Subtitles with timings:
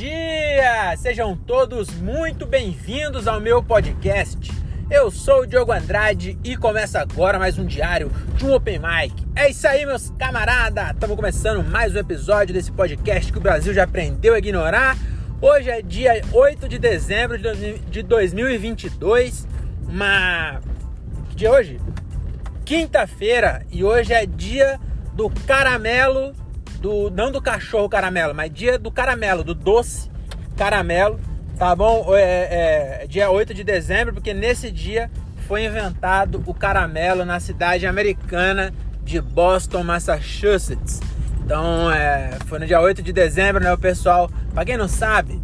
[0.00, 0.96] dia!
[0.96, 4.50] Sejam todos muito bem-vindos ao meu podcast.
[4.90, 9.14] Eu sou o Diogo Andrade e começa agora mais um diário de um Open Mic.
[9.36, 10.92] É isso aí, meus camaradas!
[10.92, 14.96] Estamos começando mais um episódio desse podcast que o Brasil já aprendeu a ignorar.
[15.38, 19.46] Hoje é dia 8 de dezembro de 2022.
[19.86, 20.62] Uma.
[21.28, 21.80] Que dia é hoje?
[22.64, 24.80] Quinta-feira e hoje é dia
[25.12, 26.32] do caramelo
[26.80, 30.10] do não do cachorro caramelo, mas dia do caramelo, do doce
[30.56, 31.20] caramelo,
[31.58, 32.14] tá bom?
[32.14, 35.10] É, é, dia 8 de dezembro, porque nesse dia
[35.46, 38.72] foi inventado o caramelo na cidade americana
[39.02, 41.00] de Boston, Massachusetts.
[41.44, 45.40] Então, é, foi no dia 8 de dezembro, né, o pessoal, para quem não sabe,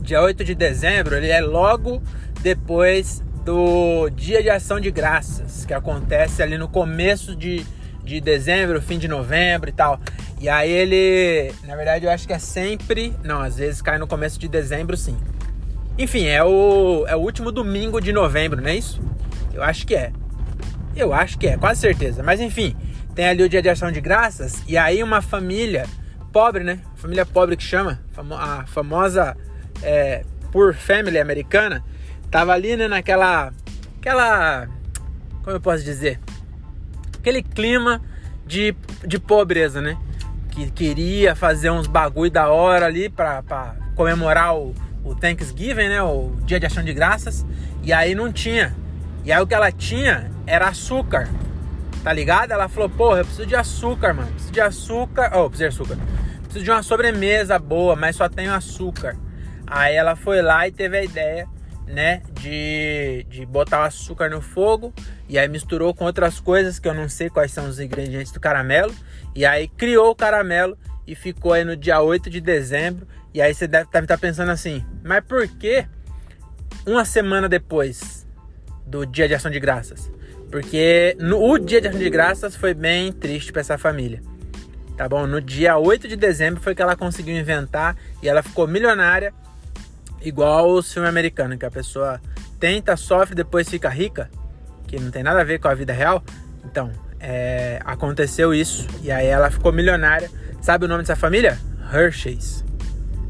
[0.00, 2.02] dia 8 de dezembro, ele é logo
[2.40, 7.66] depois do Dia de Ação de Graças, que acontece ali no começo de,
[8.04, 10.00] de dezembro, fim de novembro e tal.
[10.40, 14.06] E aí ele, na verdade, eu acho que é sempre, não, às vezes cai no
[14.06, 15.16] começo de dezembro, sim.
[15.98, 19.00] Enfim, é o, é o último domingo de novembro, não é isso?
[19.52, 20.12] Eu acho que é.
[20.96, 22.22] Eu acho que é, quase certeza.
[22.22, 22.74] Mas enfim,
[23.14, 24.62] tem ali o dia de ação de graças.
[24.66, 25.86] E aí uma família
[26.32, 26.80] pobre, né?
[26.96, 29.36] Família pobre que chama, a famosa
[29.82, 31.84] é, Poor Family americana,
[32.30, 33.52] tava ali, né, naquela.
[33.98, 34.66] Aquela.
[35.42, 36.18] Como eu posso dizer?
[37.22, 38.02] Aquele clima
[38.44, 38.74] de,
[39.06, 39.96] de pobreza, né?
[40.52, 46.02] que queria fazer uns bagulho da hora ali para comemorar o, o Thanksgiving, né?
[46.02, 47.46] O Dia de Ação de Graças.
[47.82, 48.76] E aí não tinha.
[49.24, 51.28] E aí o que ela tinha era açúcar.
[52.04, 52.52] Tá ligado?
[52.52, 54.30] Ela falou, porra, eu preciso de açúcar, mano.
[54.32, 55.32] Preciso de açúcar.
[55.34, 55.98] Oh, preciso de açúcar.
[56.42, 59.16] Preciso de uma sobremesa boa, mas só tenho açúcar.
[59.66, 61.48] Aí ela foi lá e teve a ideia,
[61.86, 62.20] né?
[62.42, 64.92] De, de botar o açúcar no fogo.
[65.28, 68.40] E aí misturou com outras coisas que eu não sei quais são os ingredientes do
[68.40, 68.92] caramelo.
[69.34, 70.76] E aí criou o caramelo
[71.06, 73.06] e ficou aí no dia 8 de dezembro.
[73.32, 75.86] E aí você deve estar tá pensando assim, mas por que
[76.86, 78.26] uma semana depois
[78.86, 80.10] do dia de ação de graças?
[80.50, 84.20] Porque no o dia de ação de graças foi bem triste para essa família.
[84.96, 85.26] Tá bom?
[85.26, 89.32] No dia 8 de dezembro foi que ela conseguiu inventar e ela ficou milionária,
[90.20, 92.20] igual os filmes americanos, que a pessoa
[92.62, 94.30] tenta, sofre, depois fica rica,
[94.86, 96.22] que não tem nada a ver com a vida real.
[96.64, 100.30] Então, é, aconteceu isso e aí ela ficou milionária.
[100.60, 101.58] Sabe o nome dessa família?
[101.92, 102.64] Hershey's.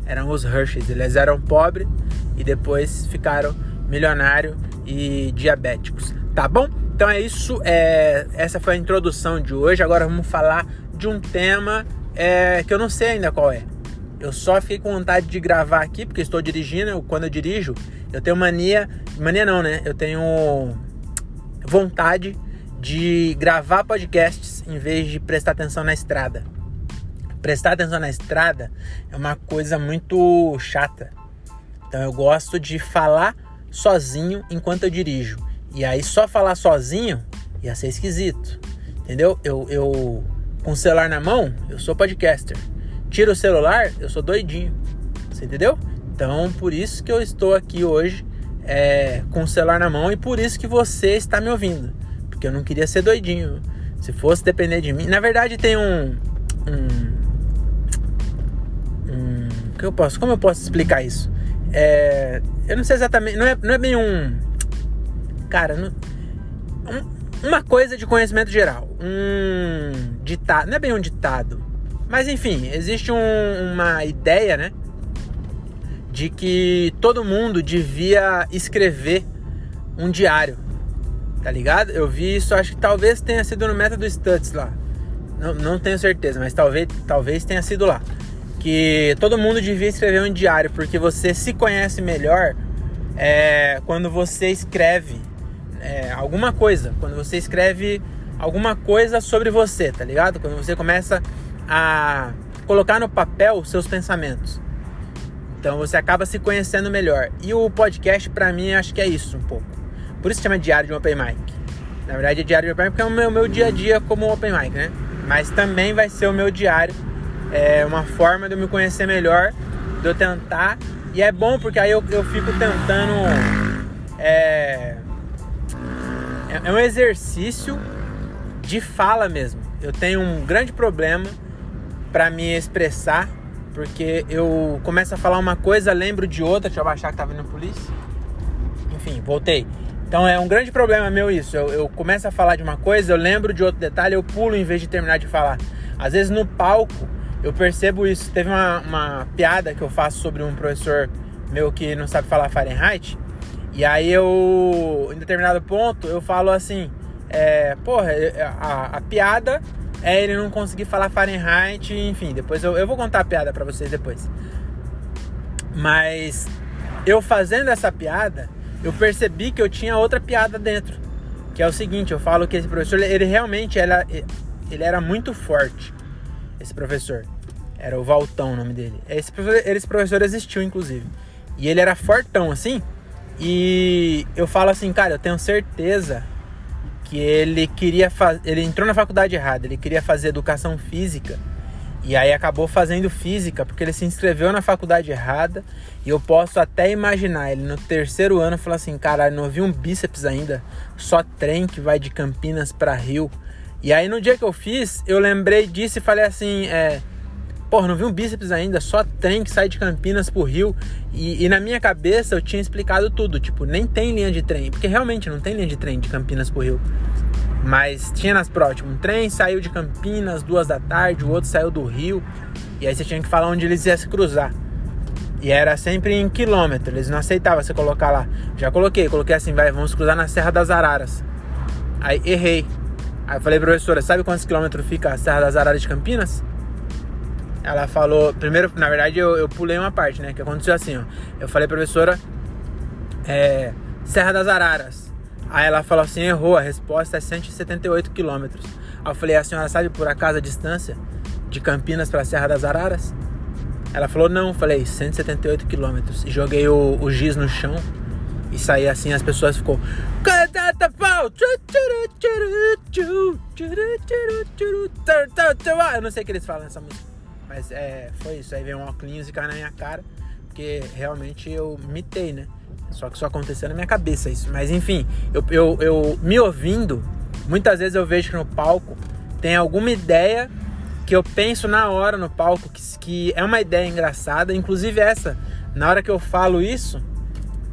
[0.05, 0.91] Eram os Hershey's.
[0.91, 1.89] Eles eram pobres
[2.37, 3.57] e depois ficaram
[3.89, 4.55] milionários
[4.85, 6.15] e diabéticos.
[6.35, 6.69] Tá bom?
[6.95, 7.59] Então é isso.
[7.65, 9.83] É, essa foi a introdução de hoje.
[9.83, 13.63] Agora vamos falar de um tema é, que eu não sei ainda qual é.
[14.23, 16.89] Eu só fiquei com vontade de gravar aqui porque estou dirigindo.
[16.91, 17.75] Eu, quando eu dirijo,
[18.13, 18.89] eu tenho mania.
[19.19, 19.83] Mania não, né?
[19.85, 20.23] Eu tenho
[21.67, 22.39] vontade
[22.81, 26.45] de gravar podcasts em vez de prestar atenção na estrada.
[27.43, 28.71] Prestar atenção na estrada
[29.11, 31.11] é uma coisa muito chata.
[31.89, 33.35] Então eu gosto de falar
[33.73, 35.37] sozinho enquanto eu dirijo.
[35.75, 37.21] E aí só falar sozinho
[37.61, 38.61] ia ser esquisito.
[38.99, 39.37] Entendeu?
[39.43, 40.25] Eu, eu
[40.63, 42.57] com o celular na mão, eu sou podcaster.
[43.13, 44.75] Tiro o celular, eu sou doidinho.
[45.31, 45.79] Você entendeu?
[46.13, 48.27] Então por isso que eu estou aqui hoje
[48.65, 52.03] é, com o celular na mão e por isso que você está me ouvindo
[52.43, 53.63] porque eu não queria ser doidinho.
[54.01, 55.07] Se fosse depender de mim.
[55.07, 56.17] Na verdade, tem um.
[56.67, 56.89] Um.
[59.09, 59.49] um
[59.79, 61.31] que eu posso, como eu posso explicar isso?
[61.73, 63.37] É, eu não sei exatamente.
[63.37, 64.37] Não é, não é bem um.
[65.49, 65.93] Cara, não,
[66.93, 68.89] um, uma coisa de conhecimento geral.
[69.01, 70.67] Um ditado.
[70.67, 71.63] Não é bem um ditado.
[72.13, 74.71] Mas enfim, existe um, uma ideia, né?
[76.13, 79.25] De que todo mundo devia escrever
[79.99, 80.57] um diário
[81.43, 81.91] tá ligado?
[81.91, 84.73] Eu vi isso, acho que talvez tenha sido no método Stutz lá.
[85.39, 88.01] Não, não tenho certeza, mas talvez, talvez tenha sido lá.
[88.61, 92.55] Que todo mundo devia escrever um diário, porque você se conhece melhor
[93.17, 95.21] é, quando você escreve
[95.81, 96.95] é, alguma coisa.
[97.01, 98.01] Quando você escreve
[98.39, 100.39] alguma coisa sobre você, tá ligado?
[100.39, 101.21] Quando você começa
[101.75, 102.35] a
[102.67, 104.61] colocar no papel seus pensamentos.
[105.59, 107.31] Então você acaba se conhecendo melhor.
[107.43, 109.65] E o podcast, para mim, acho que é isso um pouco.
[110.21, 111.39] Por isso chama diário de um open mic.
[112.07, 114.03] Na verdade é diário de open mic porque é o meu, meu dia a dia
[114.03, 114.93] como open mic, né?
[115.27, 116.95] Mas também vai ser o meu diário.
[117.51, 119.55] É uma forma de eu me conhecer melhor,
[120.03, 120.77] de eu tentar.
[121.15, 123.15] E é bom porque aí eu, eu fico tentando.
[124.19, 124.97] É,
[126.51, 127.79] é, é um exercício
[128.61, 129.63] de fala mesmo.
[129.81, 131.25] Eu tenho um grande problema
[132.13, 133.29] para me expressar,
[133.75, 136.69] porque eu começo a falar uma coisa, lembro de outra.
[136.69, 137.93] Deixa eu baixar que tá vindo a polícia.
[138.95, 139.67] Enfim, voltei.
[140.07, 141.57] Então é um grande problema meu isso.
[141.57, 144.55] Eu, eu, começo a falar de uma coisa, eu lembro de outro detalhe, eu pulo
[144.55, 145.57] em vez de terminar de falar.
[145.99, 147.09] Às vezes no palco
[147.43, 148.31] eu percebo isso.
[148.31, 151.09] Teve uma, uma piada que eu faço sobre um professor
[151.51, 153.19] meu que não sabe falar Fahrenheit.
[153.73, 156.91] E aí eu, em determinado ponto, eu falo assim,
[157.31, 158.11] é, porra,
[158.61, 159.63] a, a piada
[160.03, 163.65] é ele não conseguir falar Fahrenheit, enfim, depois eu, eu vou contar a piada para
[163.65, 164.29] vocês depois.
[165.75, 166.47] Mas
[167.07, 168.49] eu fazendo essa piada,
[168.83, 171.01] eu percebi que eu tinha outra piada dentro.
[171.55, 174.07] Que é o seguinte, eu falo que esse professor, ele realmente era,
[174.71, 175.93] ele era muito forte.
[176.59, 177.25] Esse professor.
[177.79, 179.01] Era o Valtão o nome dele.
[179.09, 181.05] Esse professor, esse professor existiu, inclusive.
[181.59, 182.81] E ele era fortão, assim.
[183.39, 186.25] E eu falo assim, cara, eu tenho certeza
[187.13, 188.41] que ele queria fazer.
[188.43, 191.39] Ele entrou na faculdade errada, ele queria fazer educação física.
[192.03, 195.63] E aí acabou fazendo física, porque ele se inscreveu na faculdade errada.
[196.07, 199.71] E eu posso até imaginar ele no terceiro ano falar assim: caralho, não vi um
[199.71, 200.63] bíceps ainda,
[200.97, 203.31] só trem que vai de Campinas para Rio.
[203.83, 207.03] E aí no dia que eu fiz, eu lembrei disso e falei assim: é,
[207.73, 210.77] porra, não vi um bíceps ainda, só trem que sai de Campinas pro Rio.
[211.11, 214.71] E, e, na minha cabeça eu tinha explicado tudo, tipo, nem tem linha de trem,
[214.71, 216.79] porque realmente não tem linha de trem de Campinas pro Rio.
[217.65, 221.49] Mas tinha nas provas, tipo, um trem saiu de Campinas duas da tarde, o outro
[221.49, 222.23] saiu do Rio,
[222.79, 224.53] e aí você tinha que falar onde eles iam se cruzar.
[225.41, 228.29] E era sempre em quilômetro, eles não aceitavam você colocar lá.
[228.59, 231.25] Já coloquei, coloquei assim, vai, vamos cruzar na Serra das Araras.
[232.03, 232.67] Aí errei.
[233.27, 236.45] Aí eu falei, professora, sabe quantos quilômetros fica a Serra das Araras de Campinas?
[237.63, 238.33] Ela falou.
[238.35, 240.33] Primeiro, na verdade, eu, eu pulei uma parte, né?
[240.33, 241.03] Que aconteceu assim, ó.
[241.41, 242.19] Eu falei, professora,
[243.27, 243.73] é,
[244.05, 245.13] Serra das Araras.
[245.51, 248.65] Aí ela falou assim: errou, a resposta é 178 quilômetros.
[249.05, 250.97] Aí eu falei: a senhora sabe por acaso a distância
[251.49, 253.15] de Campinas para Serra das Araras?
[253.95, 254.53] Ela falou: não.
[254.55, 256.25] Falei: 178 quilômetros.
[256.25, 257.77] E joguei o, o giz no chão
[258.51, 259.13] e saí assim.
[259.13, 259.79] As pessoas ficou.
[265.97, 267.12] Eu não sei o que eles falam nessa música.
[267.55, 268.55] Mas é, foi isso.
[268.55, 270.03] Aí veio um óculos e caiu na minha cara.
[270.49, 272.47] Porque realmente eu mitei, né?
[272.91, 274.51] Só que só aconteceu na minha cabeça isso.
[274.51, 277.05] Mas enfim, eu, eu, eu me ouvindo,
[277.47, 278.97] muitas vezes eu vejo que no palco
[279.41, 280.51] tem alguma ideia
[281.07, 284.55] que eu penso na hora no palco, que, que é uma ideia engraçada.
[284.55, 285.37] Inclusive essa,
[285.75, 287.03] na hora que eu falo isso,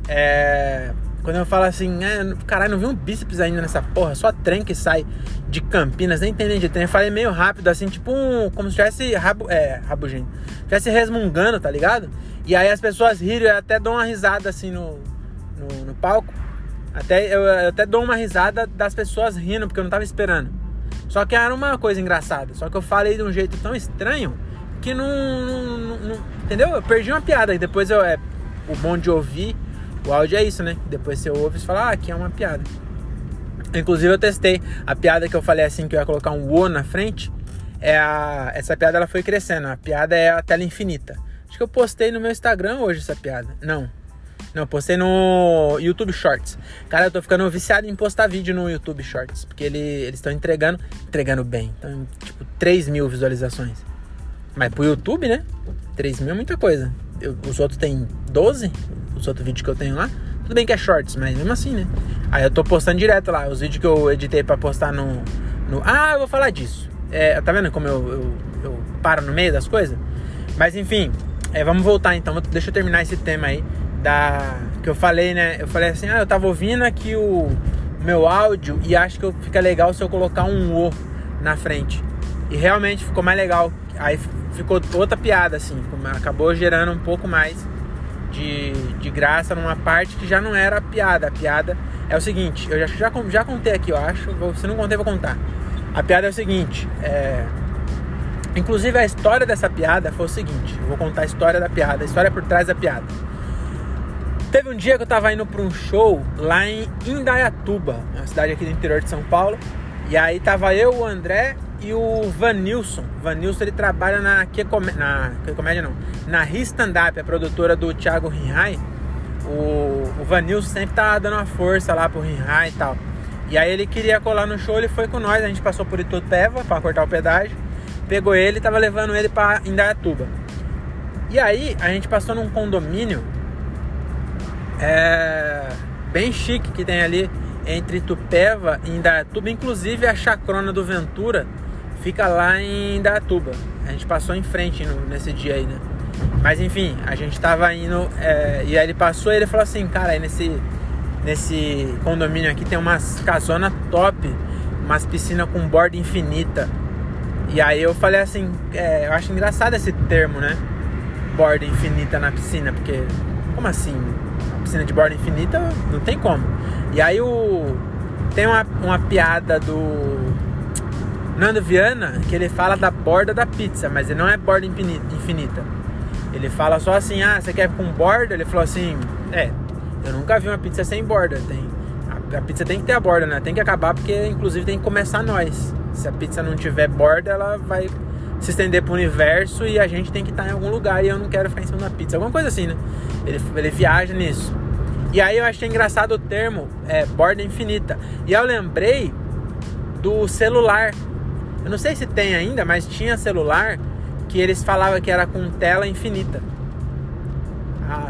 [0.08, 0.94] é
[1.30, 4.64] quando eu falo assim, é, caralho, não vi um bíceps ainda nessa porra, só trem
[4.64, 5.06] que sai
[5.48, 6.86] de Campinas, nem entendem de trem.
[6.86, 8.50] Eu falei meio rápido, assim, tipo um.
[8.50, 9.46] Como se tivesse rabo.
[9.48, 10.26] É, rabugento.
[10.64, 12.10] Tivesse resmungando, tá ligado?
[12.48, 14.98] E aí as pessoas riram, eu até dou uma risada assim no,
[15.56, 16.34] no, no palco.
[16.96, 20.50] Até, eu, eu, até dou uma risada das pessoas rindo, porque eu não tava esperando.
[21.10, 22.56] Só que era uma coisa engraçada.
[22.56, 24.34] Só que eu falei de um jeito tão estranho
[24.82, 25.06] que não.
[25.06, 26.70] não, não entendeu?
[26.70, 27.54] Eu perdi uma piada.
[27.54, 28.04] E depois eu.
[28.04, 28.18] É,
[28.68, 29.56] o bom de ouvir
[30.08, 30.78] o áudio é isso, né?
[30.90, 32.64] Depois você ouve e fala, ah, aqui é uma piada.
[33.74, 36.68] Inclusive eu testei a piada que eu falei assim que eu ia colocar um O
[36.68, 37.32] na frente.
[37.82, 39.68] É a, essa piada ela foi crescendo.
[39.68, 41.18] A piada é a tela infinita.
[41.48, 43.48] Acho que eu postei no meu Instagram hoje essa piada.
[43.62, 43.90] Não.
[44.54, 46.58] Não, postei no YouTube Shorts.
[46.90, 49.46] Cara, eu tô ficando viciado em postar vídeo no YouTube Shorts.
[49.46, 51.74] Porque ele, eles estão entregando, entregando bem.
[51.78, 53.78] Então, tipo, 3 mil visualizações.
[54.56, 55.44] Mas pro YouTube, né?
[55.96, 56.92] 3 mil é muita coisa.
[57.22, 58.72] Eu, os outros têm 12
[59.20, 60.10] os outros vídeos que eu tenho lá.
[60.44, 61.88] Tudo bem que é shorts, mas mesmo assim, né?
[62.32, 63.48] Aí eu tô postando direto lá.
[63.48, 65.22] Os vídeos que eu editei pra postar no.
[65.70, 65.82] no...
[65.86, 66.90] Ah, eu vou falar disso.
[67.12, 68.34] É, tá vendo como eu, eu,
[68.64, 69.98] eu, paro no meio das coisas?
[70.58, 71.12] Mas enfim,
[71.54, 72.40] é, vamos voltar então.
[72.50, 73.64] Deixa eu terminar esse tema aí.
[74.02, 74.58] Da.
[74.82, 75.58] Que eu falei, né?
[75.60, 77.50] Eu falei assim, ah, eu tava ouvindo aqui o
[78.04, 80.90] meu áudio e acho que fica legal se eu colocar um O
[81.42, 82.04] na frente.
[82.50, 83.72] E realmente ficou mais legal.
[83.98, 84.20] Aí
[84.54, 85.80] ficou outra piada, assim.
[86.16, 87.68] Acabou gerando um pouco mais
[88.32, 91.28] de, de graça numa parte que já não era a piada.
[91.28, 91.78] A piada
[92.10, 94.30] é o seguinte, eu já, já, já contei aqui, eu acho.
[94.56, 95.38] Se não contei, vou contar.
[95.94, 97.46] A piada é o seguinte, é...
[98.56, 102.06] Inclusive a história dessa piada foi o seguinte, vou contar a história da piada, a
[102.06, 103.06] história por trás da piada.
[104.52, 108.54] Teve um dia que eu tava indo para um show lá em Indaiatuba, uma cidade
[108.54, 109.58] aqui do interior de São Paulo.
[110.10, 113.04] E aí tava eu, o André e o Vanilson.
[113.22, 114.64] Vanilson ele trabalha na que
[114.96, 115.94] na que comédia não,
[116.28, 118.80] na Stand Up, a produtora do Thiago Rinhai.
[119.46, 122.98] O, o Vanilson sempre tá dando uma força lá pro Rinhai e tal.
[123.50, 126.00] E aí ele queria colar no show, ele foi com nós, a gente passou por
[126.00, 127.58] Itupeva para cortar o pedágio.
[128.08, 130.28] Pegou ele tava levando ele para Indaiatuba.
[131.30, 133.24] E aí a gente passou num condomínio
[134.80, 135.70] é,
[136.12, 137.30] bem chique que tem ali
[137.66, 141.46] entre Tupéva e Indaiatuba, inclusive a chacrona do Ventura
[142.02, 143.52] fica lá em Indaiatuba.
[143.88, 145.78] A gente passou em frente no, nesse dia aí, né?
[146.42, 149.88] Mas enfim, a gente tava indo é, e aí ele passou e ele falou assim,
[149.88, 150.52] cara, aí nesse,
[151.24, 154.34] nesse condomínio aqui tem umas casona top,
[154.86, 156.70] umas piscinas com borda infinita.
[157.50, 160.56] E aí eu falei assim, é, eu acho engraçado esse termo, né?
[161.36, 163.04] Borda infinita na piscina, porque
[163.56, 163.96] como assim?
[164.64, 165.60] Piscina de borda infinita
[165.92, 166.44] não tem como.
[166.94, 167.76] E aí o
[168.36, 170.29] tem uma, uma piada do
[171.40, 175.64] Nando Viana que ele fala da borda da pizza, mas ele não é borda infinita.
[176.34, 178.34] Ele fala só assim, ah, você quer com borda?
[178.34, 178.98] Ele falou assim,
[179.32, 179.50] é,
[180.06, 181.40] eu nunca vi uma pizza sem borda.
[181.48, 181.64] Tem,
[182.10, 183.40] a, a pizza tem que ter a borda, né?
[183.40, 185.74] Tem que acabar porque inclusive tem que começar nós.
[185.94, 187.88] Se a pizza não tiver borda, ela vai
[188.42, 191.18] se estender pro universo e a gente tem que estar em algum lugar e eu
[191.18, 192.18] não quero ficar em cima da pizza.
[192.18, 192.76] Alguma coisa assim, né?
[193.26, 194.54] Ele, ele viaja nisso.
[195.14, 197.98] E aí eu achei engraçado o termo é, borda infinita.
[198.28, 199.14] E eu lembrei
[200.02, 200.92] do celular.
[201.64, 203.78] Eu não sei se tem ainda, mas tinha celular
[204.28, 206.42] que eles falavam que era com tela infinita.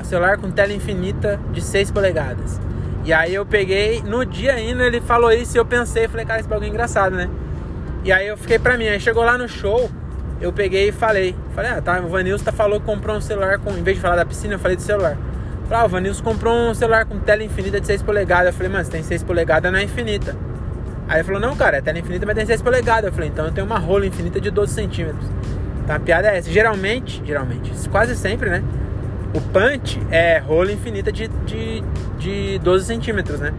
[0.03, 2.59] Celular com tela infinita de 6 polegadas.
[3.05, 6.39] E aí eu peguei, no dia ainda ele falou isso e eu pensei, falei, cara,
[6.39, 7.29] esse bagulho é engraçado, né?
[8.03, 9.89] E aí eu fiquei pra mim, aí chegou lá no show,
[10.41, 13.71] eu peguei e falei, falei, ah, tá, o Vanilson falou que comprou um celular com,
[13.71, 15.17] em vez de falar da piscina, eu falei do celular.
[15.67, 18.47] Falei, ah, o Vanilson comprou um celular com tela infinita de 6 polegadas.
[18.47, 20.35] Eu falei, mano, se tem 6 polegadas não é infinita.
[21.09, 23.05] Aí ele falou, não, cara, é tela infinita, mas tem 6 polegadas.
[23.05, 25.25] Eu falei, então eu tenho uma rola infinita de 12 centímetros.
[25.83, 26.51] Então a piada é essa.
[26.51, 28.63] Geralmente, geralmente, quase sempre, né?
[29.33, 31.83] O punch é rola infinita de, de,
[32.19, 33.51] de 12 centímetros, né?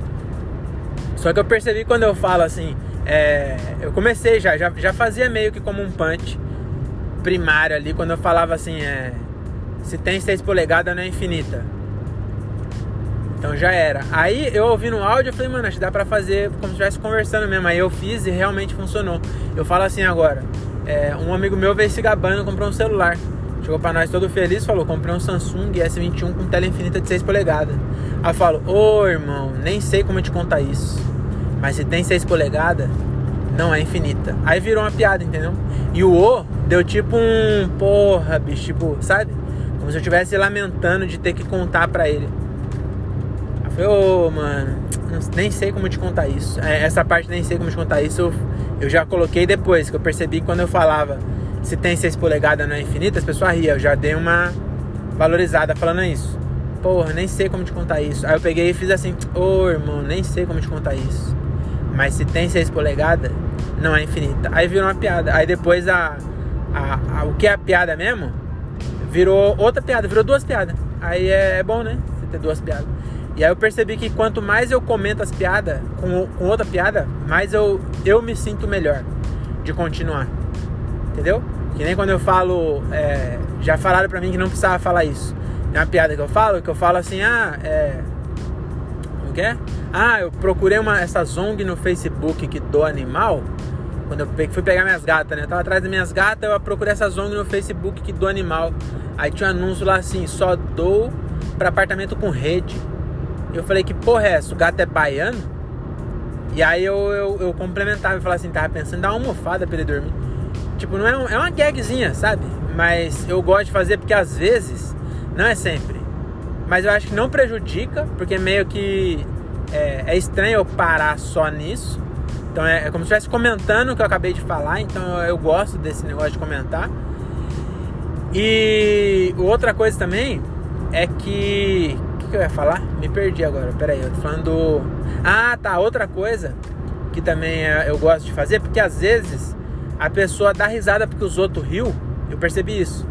[1.16, 5.28] Só que eu percebi quando eu falo assim, é, eu comecei já, já, já fazia
[5.28, 6.38] meio que como um punch
[7.25, 9.12] primário ali, quando eu falava assim, é,
[9.83, 11.64] se tem 6 polegadas não é infinita.
[13.40, 14.02] Então já era.
[14.12, 16.73] Aí eu ouvi no áudio, eu falei, mano, acho que dá pra fazer como se
[16.73, 17.66] estivesse conversando mesmo.
[17.66, 19.18] Aí eu fiz e realmente funcionou.
[19.56, 20.42] Eu falo assim agora.
[20.85, 23.16] É, um amigo meu veio se gabando, comprou um celular.
[23.62, 27.23] Chegou pra nós todo feliz, falou, comprei um Samsung S21 com tela infinita de 6
[27.23, 27.75] polegadas.
[28.23, 31.02] Aí eu falo, ô irmão, nem sei como te contar isso.
[31.62, 32.90] Mas se tem 6 polegadas,
[33.56, 34.37] não é infinita.
[34.44, 35.54] Aí virou uma piada, entendeu?
[35.94, 39.32] E o O deu tipo um porra, bicho, tipo, sabe?
[39.78, 42.28] Como se eu estivesse lamentando de ter que contar pra ele.
[43.87, 44.76] Oh, mano,
[45.34, 46.60] nem sei como te contar isso.
[46.60, 48.32] É, essa parte nem sei como te contar isso.
[48.80, 51.18] Eu, já coloquei depois, que eu percebi que quando eu falava
[51.62, 53.75] se tem 6 polegadas não é infinita, as pessoas riam.
[53.75, 54.52] Eu já dei uma
[55.16, 56.38] valorizada falando isso.
[56.82, 58.26] Porra, nem sei como te contar isso.
[58.26, 61.37] Aí eu peguei e fiz assim, ô oh, irmão, nem sei como te contar isso.
[61.94, 63.30] Mas se tem 6 polegadas,
[63.80, 64.49] não é infinita.
[64.52, 65.34] Aí virou uma piada.
[65.34, 66.16] Aí depois a,
[66.75, 68.32] a, a, o que é a piada mesmo,
[69.10, 70.75] virou outra piada, virou duas piadas.
[71.00, 71.99] Aí é, é bom, né?
[72.18, 72.87] Você ter duas piadas.
[73.40, 77.09] E aí eu percebi que quanto mais eu comento as piadas com, com outra piada,
[77.26, 79.02] mais eu, eu me sinto melhor
[79.64, 80.28] de continuar.
[81.11, 81.42] Entendeu?
[81.75, 82.82] Que nem quando eu falo.
[82.92, 85.35] É, já falaram pra mim que não precisava falar isso.
[85.73, 88.02] É uma piada que eu falo, que eu falo assim, ah, é.
[89.23, 89.56] Como que é?
[89.90, 93.42] Ah, eu procurei uma, essa Zong no Facebook que do animal.
[94.06, 95.44] Quando eu fui pegar minhas gatas, né?
[95.44, 98.70] Eu tava atrás das minhas gatas, eu procurei essa Zong no Facebook que do animal.
[99.16, 101.11] Aí tinha um anúncio lá assim, só dou
[101.56, 102.76] para apartamento com rede.
[103.52, 104.52] Eu falei, que porra é essa?
[104.52, 105.38] O gato é baiano?
[106.54, 109.66] E aí eu, eu, eu complementava e falava assim, tava pensando em dar uma almofada
[109.66, 110.12] pra ele dormir.
[110.78, 112.45] Tipo, não é, um, é uma gagzinha, sabe?
[112.75, 114.95] Mas eu gosto de fazer porque às vezes,
[115.37, 116.00] não é sempre.
[116.66, 119.25] Mas eu acho que não prejudica, porque meio que
[119.73, 122.00] é, é estranho eu parar só nisso.
[122.52, 125.28] Então é, é como se estivesse comentando o que eu acabei de falar, então eu,
[125.28, 126.90] eu gosto desse negócio de comentar.
[128.33, 130.40] E outra coisa também
[130.92, 131.99] é que
[132.30, 132.80] que eu ia falar?
[132.80, 133.72] Me perdi agora.
[133.72, 134.80] Pera aí, eu tô falando do...
[135.25, 135.78] Ah, tá.
[135.78, 136.54] Outra coisa
[137.12, 139.56] que também é, eu gosto de fazer, porque às vezes
[139.99, 141.94] a pessoa dá risada porque os outros riu.
[142.30, 143.06] Eu percebi isso.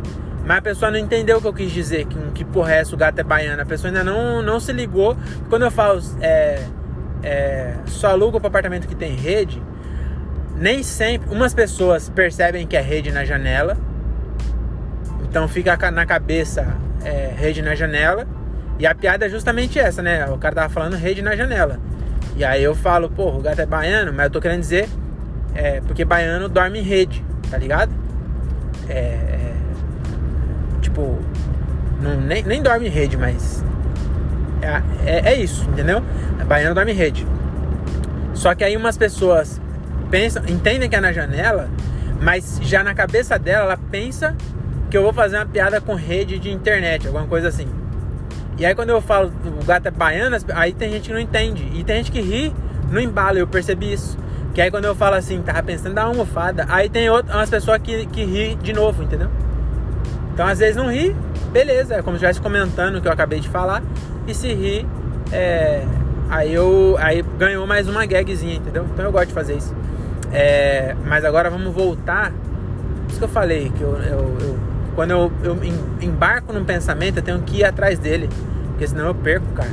[0.45, 2.95] Mas a pessoa não entendeu o que eu quis dizer, que, que porra é essa,
[2.95, 3.61] o gato é baiano.
[3.61, 5.15] A pessoa ainda não, não se ligou.
[5.49, 6.63] Quando eu falo é,
[7.21, 9.61] é, só aluga para apartamento que tem rede,
[10.55, 11.29] nem sempre.
[11.29, 13.77] Umas pessoas percebem que é rede na janela,
[15.23, 18.25] então fica na cabeça é, rede na janela.
[18.79, 20.25] E a piada é justamente essa, né?
[20.27, 21.77] O cara tava falando rede na janela.
[22.37, 24.87] E aí eu falo, pô, o gato é baiano, mas eu tô querendo dizer,
[25.53, 27.91] é, porque baiano dorme em rede, tá ligado?
[28.87, 29.53] É, é,
[30.81, 31.19] tipo,
[32.01, 33.63] não, nem, nem dorme em rede, mas
[34.61, 36.01] é, é, é isso, entendeu?
[36.47, 37.27] Baiano dorme em rede.
[38.33, 39.59] Só que aí umas pessoas
[40.09, 41.69] pensam, entendem que é na janela,
[42.21, 44.33] mas já na cabeça dela, ela pensa
[44.89, 47.67] que eu vou fazer uma piada com rede de internet, alguma coisa assim.
[48.59, 51.71] E aí quando eu falo o gato é baiano, aí tem gente que não entende.
[51.73, 52.53] E tem gente que ri
[52.91, 54.17] no embalo, eu percebi isso.
[54.53, 57.33] Que aí quando eu falo assim, tava pensando em dar uma almofada, aí tem outras,
[57.33, 59.29] umas pessoas que, que ri de novo, entendeu?
[60.33, 61.15] Então às vezes não ri,
[61.53, 63.81] beleza, é como se estivesse comentando o que eu acabei de falar.
[64.27, 64.85] E se ri,
[65.31, 65.85] é,
[66.29, 68.85] aí eu aí ganhou mais uma gagzinha, entendeu?
[68.91, 69.73] Então eu gosto de fazer isso.
[70.33, 72.33] É, mas agora vamos voltar
[73.07, 74.59] isso que eu falei que eu, eu, eu
[74.99, 75.57] quando eu, eu
[76.01, 78.29] embarco num pensamento, eu tenho que ir atrás dele.
[78.71, 79.69] Porque senão eu perco, cara.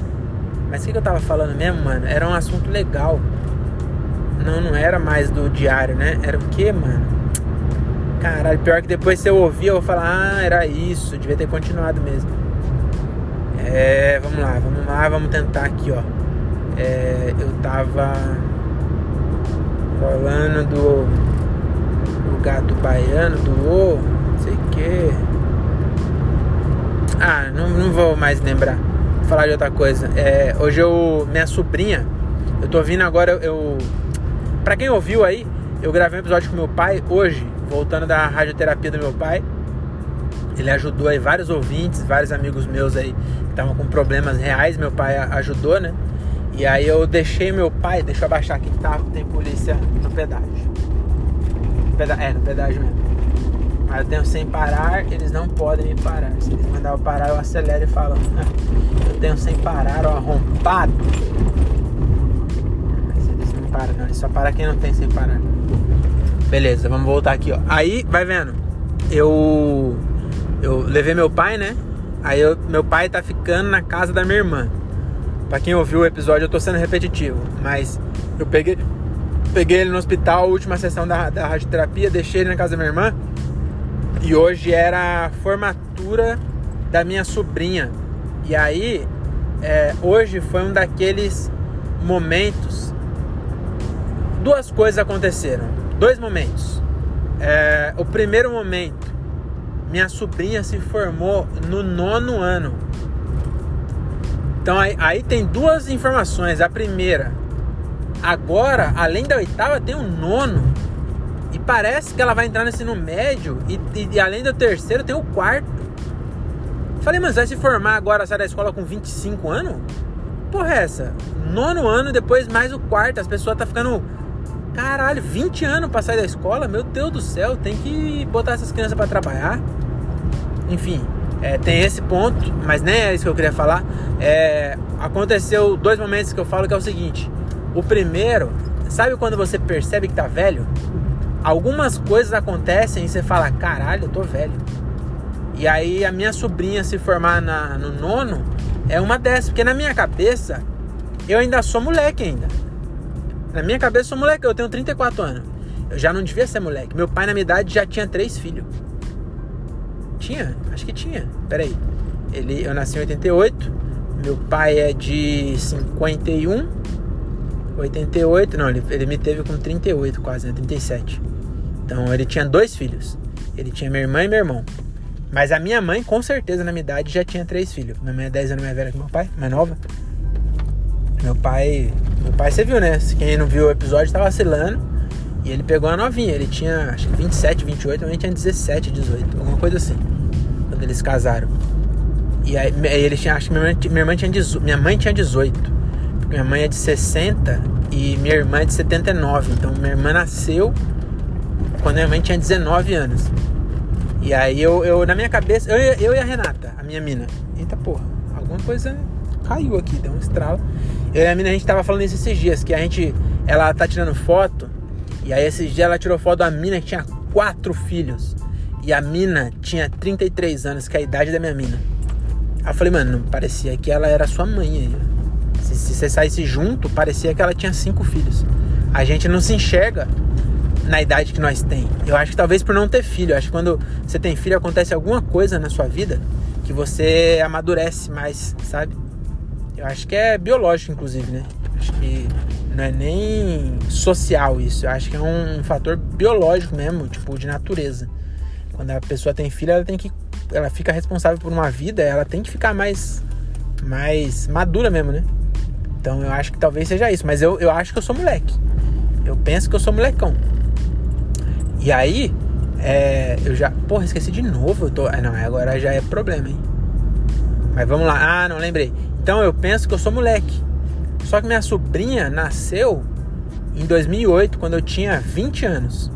[0.70, 2.06] Mas o que, que eu tava falando mesmo, mano?
[2.06, 3.18] Era um assunto legal.
[4.44, 6.16] Não, não era mais do diário, né?
[6.22, 7.04] Era o que, mano?
[8.20, 11.48] Caralho, pior que depois se eu ouvir, eu vou falar, ah, era isso, devia ter
[11.48, 12.30] continuado mesmo.
[13.66, 16.02] É, vamos lá, vamos lá, vamos tentar aqui, ó.
[16.78, 18.12] É, eu tava
[19.98, 21.04] falando do,
[22.30, 24.15] do gato baiano, do o, não sei o
[24.76, 25.10] que.
[27.20, 28.76] Ah, não, não vou mais lembrar.
[28.76, 30.10] Vou falar de outra coisa.
[30.16, 32.06] É, hoje eu, minha sobrinha,
[32.60, 33.78] eu tô vindo agora, eu.
[34.62, 35.46] Pra quem ouviu aí,
[35.82, 39.42] eu gravei um episódio com meu pai hoje, voltando da radioterapia do meu pai.
[40.58, 44.76] Ele ajudou aí vários ouvintes, vários amigos meus aí que estavam com problemas reais.
[44.76, 45.92] Meu pai ajudou, né?
[46.54, 50.10] E aí eu deixei meu pai, deixa eu abaixar aqui que tá, tem polícia no
[50.10, 50.46] pedágio.
[51.98, 53.15] Peda é, no pedágio mesmo.
[53.88, 56.32] Mas eu tenho sem parar, eles não podem me parar.
[56.40, 60.16] Se eles mandar eu parar, eu acelero e falo, ah, eu tenho sem parar, ó,
[60.16, 60.92] arrombado.
[63.08, 65.40] Mas eles não param, não, eles só param quem não tem sem parar.
[66.48, 67.58] Beleza, vamos voltar aqui, ó.
[67.68, 68.54] Aí, vai vendo.
[69.10, 69.96] Eu
[70.62, 71.76] eu levei meu pai, né?
[72.22, 74.68] Aí eu, meu pai tá ficando na casa da minha irmã.
[75.48, 78.00] Pra quem ouviu o episódio, eu tô sendo repetitivo, mas
[78.38, 78.76] eu peguei
[79.54, 82.88] peguei ele no hospital, última sessão da, da radioterapia, deixei ele na casa da minha
[82.88, 83.14] irmã.
[84.22, 86.38] E hoje era a formatura
[86.90, 87.90] da minha sobrinha.
[88.44, 89.06] E aí,
[89.62, 91.50] é, hoje foi um daqueles
[92.02, 92.94] momentos.
[94.42, 96.82] Duas coisas aconteceram dois momentos.
[97.40, 99.12] É, o primeiro momento,
[99.90, 102.74] minha sobrinha se formou no nono ano.
[104.62, 106.60] Então aí, aí tem duas informações.
[106.60, 107.32] A primeira,
[108.22, 110.62] agora, além da oitava, tem um nono.
[111.66, 113.58] Parece que ela vai entrar no ensino médio.
[113.68, 115.66] E, e, e além do terceiro, tem o quarto.
[117.02, 119.76] Falei, mas vai se formar agora, sai da escola com 25 anos?
[120.50, 121.12] Porra, é essa?
[121.50, 123.20] Nono ano, depois mais o quarto.
[123.20, 124.02] As pessoas tá ficando
[124.76, 126.68] Caralho, 20 anos pra sair da escola?
[126.68, 129.58] Meu Deus do céu, tem que botar essas crianças para trabalhar.
[130.68, 131.02] Enfim,
[131.40, 133.82] é, tem esse ponto, mas nem é isso que eu queria falar.
[134.20, 137.30] É, aconteceu dois momentos que eu falo que é o seguinte.
[137.74, 138.52] O primeiro,
[138.90, 140.66] sabe quando você percebe que tá velho?
[141.46, 144.50] Algumas coisas acontecem e você fala, caralho, eu tô velho.
[145.54, 148.44] E aí a minha sobrinha se formar na, no nono
[148.88, 150.60] é uma dessas, porque na minha cabeça
[151.28, 152.48] eu ainda sou moleque ainda.
[153.54, 155.42] Na minha cabeça, eu sou moleque, eu tenho 34 anos.
[155.88, 156.96] Eu já não devia ser moleque.
[156.96, 158.64] Meu pai, na minha idade, já tinha três filhos.
[160.18, 160.56] Tinha?
[160.72, 161.28] Acho que tinha.
[161.48, 161.76] Peraí.
[162.32, 163.72] Ele, eu nasci em 88.
[164.24, 166.66] Meu pai é de 51.
[167.78, 168.58] 88.
[168.58, 170.52] Não, ele, ele me teve com 38 quase, né?
[170.52, 171.22] 37.
[171.86, 173.16] Então ele tinha dois filhos.
[173.56, 174.62] Ele tinha minha irmã e meu irmão.
[175.32, 177.98] Mas a minha mãe, com certeza, na minha idade, já tinha três filhos.
[178.00, 179.76] Minha mãe é 10 anos mais velha que meu pai, mais nova.
[181.22, 181.90] Meu pai
[182.26, 182.98] meu pai, você viu, né?
[183.16, 184.80] Quem não viu o episódio tá vacilando.
[185.44, 186.32] E ele pegou a novinha.
[186.32, 189.96] Ele tinha, acho que 27, 28, também tinha 17, 18, alguma coisa assim.
[190.68, 191.48] Quando eles casaram.
[192.44, 195.72] E aí, ele tinha, acho que minha, minha, mãe tinha, minha mãe tinha 18.
[196.18, 199.52] Porque minha mãe é de 60 e minha irmã é de 79.
[199.52, 200.74] Então minha irmã nasceu
[201.86, 203.30] quando minha mãe tinha 19 anos.
[204.20, 207.28] E aí eu, eu na minha cabeça, eu, eu e a Renata, a minha mina.
[207.56, 208.02] Eita porra,
[208.34, 208.98] alguma coisa
[209.46, 210.60] caiu aqui, deu um estralo.
[211.14, 213.14] Eu e a mina, a gente tava falando isso esses dias, que a gente,
[213.46, 214.68] ela tá tirando foto,
[215.24, 218.34] e aí esses dias ela tirou foto da mina que tinha quatro filhos.
[218.82, 221.78] E a mina tinha 33 anos, que é a idade da minha mina.
[222.64, 224.96] Aí eu falei, mano, parecia que ela era sua mãe aí.
[225.62, 228.44] Se, se você saísse junto, parecia que ela tinha cinco filhos.
[228.92, 230.08] A gente não se enxerga
[230.86, 231.88] na idade que nós tem.
[232.06, 233.32] Eu acho que talvez por não ter filho.
[233.32, 236.20] Eu acho que quando você tem filho acontece alguma coisa na sua vida
[236.64, 238.96] que você amadurece mais, sabe?
[239.76, 241.44] Eu acho que é biológico, inclusive, né?
[241.78, 242.26] Acho que
[242.74, 244.86] não é nem social isso.
[244.86, 248.08] Eu acho que é um fator biológico mesmo, tipo, de natureza.
[248.72, 250.10] Quando a pessoa tem filho, ela tem que.
[250.52, 253.22] Ela fica responsável por uma vida, ela tem que ficar mais.
[253.82, 255.24] mais madura mesmo, né?
[256.00, 257.26] Então eu acho que talvez seja isso.
[257.26, 258.54] Mas eu, eu acho que eu sou moleque.
[259.24, 260.34] Eu penso que eu sou molecão.
[261.86, 262.34] E aí,
[262.80, 263.70] é, eu já.
[263.70, 264.86] Porra, esqueci de novo.
[264.86, 265.06] Eu tô.
[265.06, 266.58] Ah, não, agora já é problema, hein?
[267.72, 268.42] Mas vamos lá.
[268.42, 268.92] Ah, não lembrei.
[269.22, 270.60] Então eu penso que eu sou moleque.
[271.26, 273.04] Só que minha sobrinha nasceu
[273.76, 276.10] em 2008, quando eu tinha 20 anos.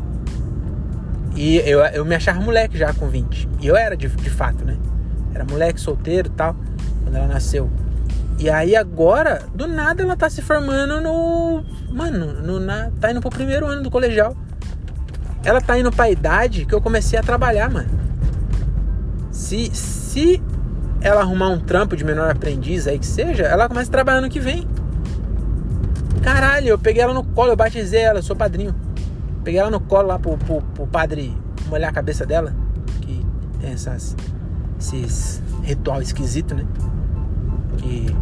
[1.37, 3.47] E eu, eu me achava moleque já com 20.
[3.61, 4.75] E eu era de, de fato, né?
[5.33, 6.53] Era moleque solteiro e tal,
[7.01, 7.69] quando ela nasceu.
[8.37, 11.63] E aí agora, do nada, ela tá se formando no.
[11.93, 14.35] Mano, no, na, tá indo pro primeiro ano do colegial.
[15.43, 17.89] Ela tá indo pra idade que eu comecei a trabalhar, mano.
[19.31, 20.41] Se, se
[20.99, 24.29] ela arrumar um trampo de menor aprendiz aí que seja, ela começa a trabalhar no
[24.29, 24.67] que vem.
[26.21, 28.75] Caralho, eu peguei ela no colo, eu batizei ela, eu sou padrinho.
[29.43, 31.35] Peguei ela no colo lá pro, pro, pro padre
[31.67, 32.53] molhar a cabeça dela.
[33.01, 33.25] Que
[33.59, 34.15] tem essas,
[34.79, 36.65] esses ritual esquisito, né?
[37.77, 38.15] Que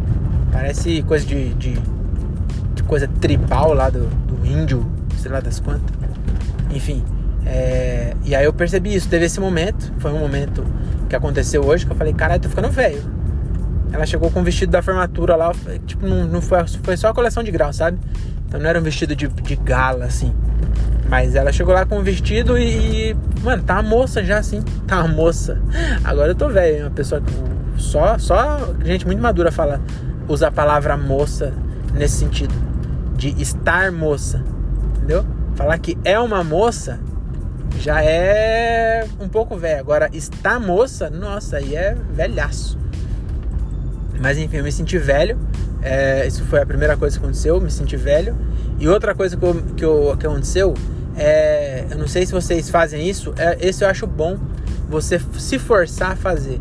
[0.50, 1.78] parece coisa de, de,
[2.74, 5.99] de coisa tribal lá do, do índio, sei lá das quantas.
[6.70, 7.04] Enfim,
[7.46, 9.08] é, e aí eu percebi isso.
[9.08, 10.64] Teve esse momento, foi um momento
[11.08, 13.02] que aconteceu hoje, que eu falei, caralho, tô ficando velho.
[13.92, 15.52] Ela chegou com o vestido da formatura lá,
[15.84, 17.98] tipo, não, não foi, foi só a coleção de grau, sabe?
[18.46, 20.32] Então não era um vestido de, de gala, assim.
[21.08, 24.62] Mas ela chegou lá com o vestido e, Mano, tá uma moça já, assim.
[24.86, 25.60] Tá uma moça.
[26.04, 27.32] Agora eu tô velho, uma pessoa que.
[27.80, 29.80] Só, só gente muito madura fala,
[30.28, 31.52] usa a palavra moça
[31.94, 32.54] nesse sentido.
[33.16, 34.44] De estar moça.
[34.96, 35.24] Entendeu?
[35.60, 36.98] Falar que é uma moça
[37.78, 39.78] já é um pouco velho.
[39.78, 42.78] Agora, estar moça, nossa, aí é velhaço.
[44.18, 45.38] Mas enfim, eu me senti velho.
[45.82, 48.34] É, isso foi a primeira coisa que aconteceu, me senti velho.
[48.78, 50.72] E outra coisa que, eu, que, eu, que aconteceu
[51.14, 54.38] é, eu não sei se vocês fazem isso, é, esse eu acho bom
[54.88, 56.58] você se forçar a fazer.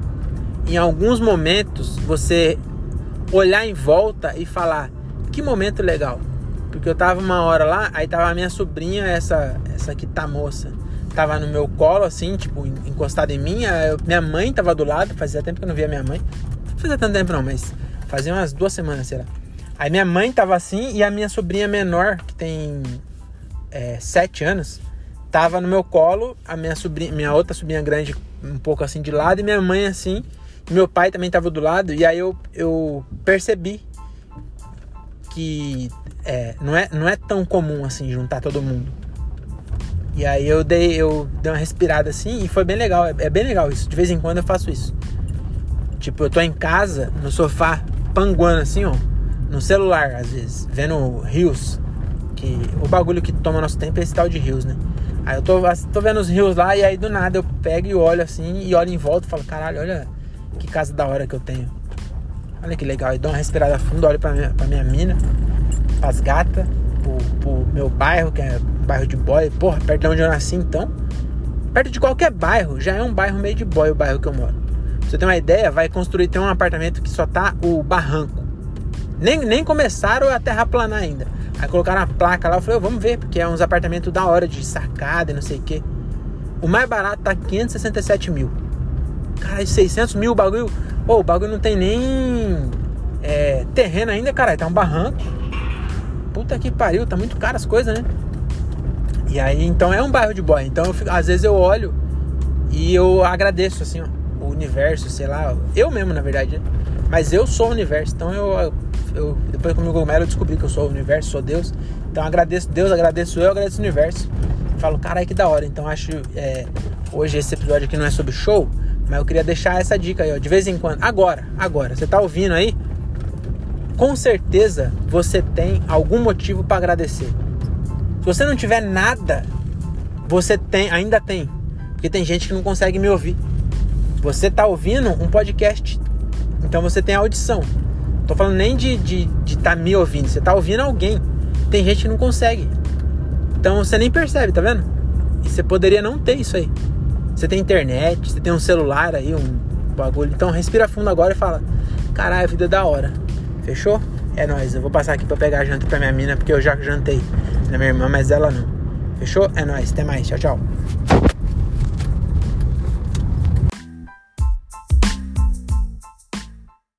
[0.67, 2.59] Em alguns momentos você
[3.31, 4.91] olhar em volta e falar
[5.31, 6.19] que momento legal.
[6.71, 10.27] Porque eu tava uma hora lá, aí tava a minha sobrinha, essa essa que tá
[10.27, 10.71] moça,
[11.15, 15.13] tava no meu colo assim, tipo, encostada em mim, eu, minha mãe tava do lado,
[15.15, 16.21] fazia tempo que eu não via minha mãe.
[16.71, 17.73] Não fazia tanto tempo não, mas
[18.07, 19.25] fazia umas duas semanas, sei lá.
[19.77, 22.83] Aí minha mãe tava assim e a minha sobrinha menor, que tem
[23.71, 24.81] é, sete anos,
[25.31, 29.11] tava no meu colo, a minha sobrinha, minha outra sobrinha grande um pouco assim de
[29.11, 30.23] lado e minha mãe assim,
[30.69, 33.81] e meu pai também tava do lado e aí eu, eu percebi
[35.39, 35.89] que
[36.25, 38.91] é, não, é, não é tão comum assim juntar todo mundo.
[40.13, 43.29] E aí eu dei, eu dei uma respirada assim e foi bem legal, é, é
[43.29, 43.87] bem legal isso.
[43.87, 44.93] De vez em quando eu faço isso.
[45.97, 47.81] Tipo, eu tô em casa, no sofá,
[48.13, 48.93] panguando assim, ó,
[49.49, 51.79] no celular às vezes, vendo rios
[52.35, 54.75] que o bagulho que toma nosso tempo é esse tal de rios, né?
[55.25, 55.61] Aí eu tô,
[55.93, 58.75] tô vendo os rios lá e aí do nada eu pego e olho assim e
[58.75, 60.05] olho em volta e falo, caralho, olha
[60.57, 61.78] que casa da hora que eu tenho.
[62.63, 63.13] Olha que legal.
[63.13, 65.17] E dou uma respirada fundo, olho pra minha, pra minha mina,
[65.99, 66.65] pras gatas,
[67.01, 69.49] pro, pro meu bairro, que é bairro de boy.
[69.51, 70.91] Porra, perto de onde eu nasci então.
[71.73, 74.33] Perto de qualquer bairro, já é um bairro meio de boy o bairro que eu
[74.33, 74.53] moro.
[74.99, 78.43] Pra você ter uma ideia, vai construir, tem um apartamento que só tá o barranco.
[79.19, 81.27] Nem, nem começaram a terraplanar ainda.
[81.59, 84.25] Aí colocaram a placa lá, eu falei, oh, vamos ver, porque é uns apartamentos da
[84.25, 85.83] hora de sacada e não sei o que.
[86.61, 88.49] O mais barato tá 567 mil.
[89.39, 90.69] Cara, 600 mil o bagulho.
[91.05, 92.69] Pô, o bagulho não tem nem
[93.21, 94.55] é, terreno ainda, cara.
[94.55, 95.17] Tá um barranco.
[96.33, 98.05] Puta que pariu, tá muito caro as coisas, né?
[99.27, 100.63] E aí, então é um bairro de boy.
[100.63, 101.93] Então, fico, às vezes eu olho
[102.71, 104.05] e eu agradeço, assim, ó,
[104.43, 105.55] o universo, sei lá.
[105.75, 106.63] Eu mesmo, na verdade, né?
[107.09, 108.15] Mas eu sou o universo.
[108.15, 108.73] Então eu
[109.15, 111.73] eu, depois comigo cogumelo eu descobri que eu sou o universo, sou Deus.
[112.11, 114.29] Então agradeço Deus, agradeço eu, agradeço o universo.
[114.77, 115.65] Falo, caralho, que da hora.
[115.65, 116.65] Então acho é,
[117.11, 118.69] hoje esse episódio aqui não é sobre show,
[119.07, 121.03] mas eu queria deixar essa dica aí, ó, de vez em quando.
[121.03, 122.75] Agora, agora, você tá ouvindo aí?
[123.97, 127.25] Com certeza você tem algum motivo para agradecer.
[128.19, 129.43] Se você não tiver nada,
[130.27, 131.49] você tem, ainda tem.
[131.93, 133.35] Porque tem gente que não consegue me ouvir.
[134.21, 135.99] Você tá ouvindo um podcast,
[136.63, 137.61] então você tem audição.
[138.27, 141.19] Tô falando nem de de, de tá me ouvindo, você tá ouvindo alguém.
[141.71, 142.69] Tem gente que não consegue.
[143.59, 144.83] Então você nem percebe, tá vendo?
[145.43, 146.69] E você poderia não ter isso aí.
[147.39, 150.29] Você tem internet, você tem um celular aí, um bagulho.
[150.35, 151.63] Então respira fundo agora e fala:
[152.13, 153.13] Caralho, a vida é da hora.
[153.63, 154.01] Fechou?
[154.35, 154.75] É nóis.
[154.75, 157.21] Eu vou passar aqui pra pegar a janta pra minha mina, porque eu já jantei
[157.71, 158.67] na minha irmã, mas ela não.
[159.19, 159.49] Fechou?
[159.55, 159.93] É nóis.
[159.93, 160.27] Até mais.
[160.27, 161.28] Tchau, tchau.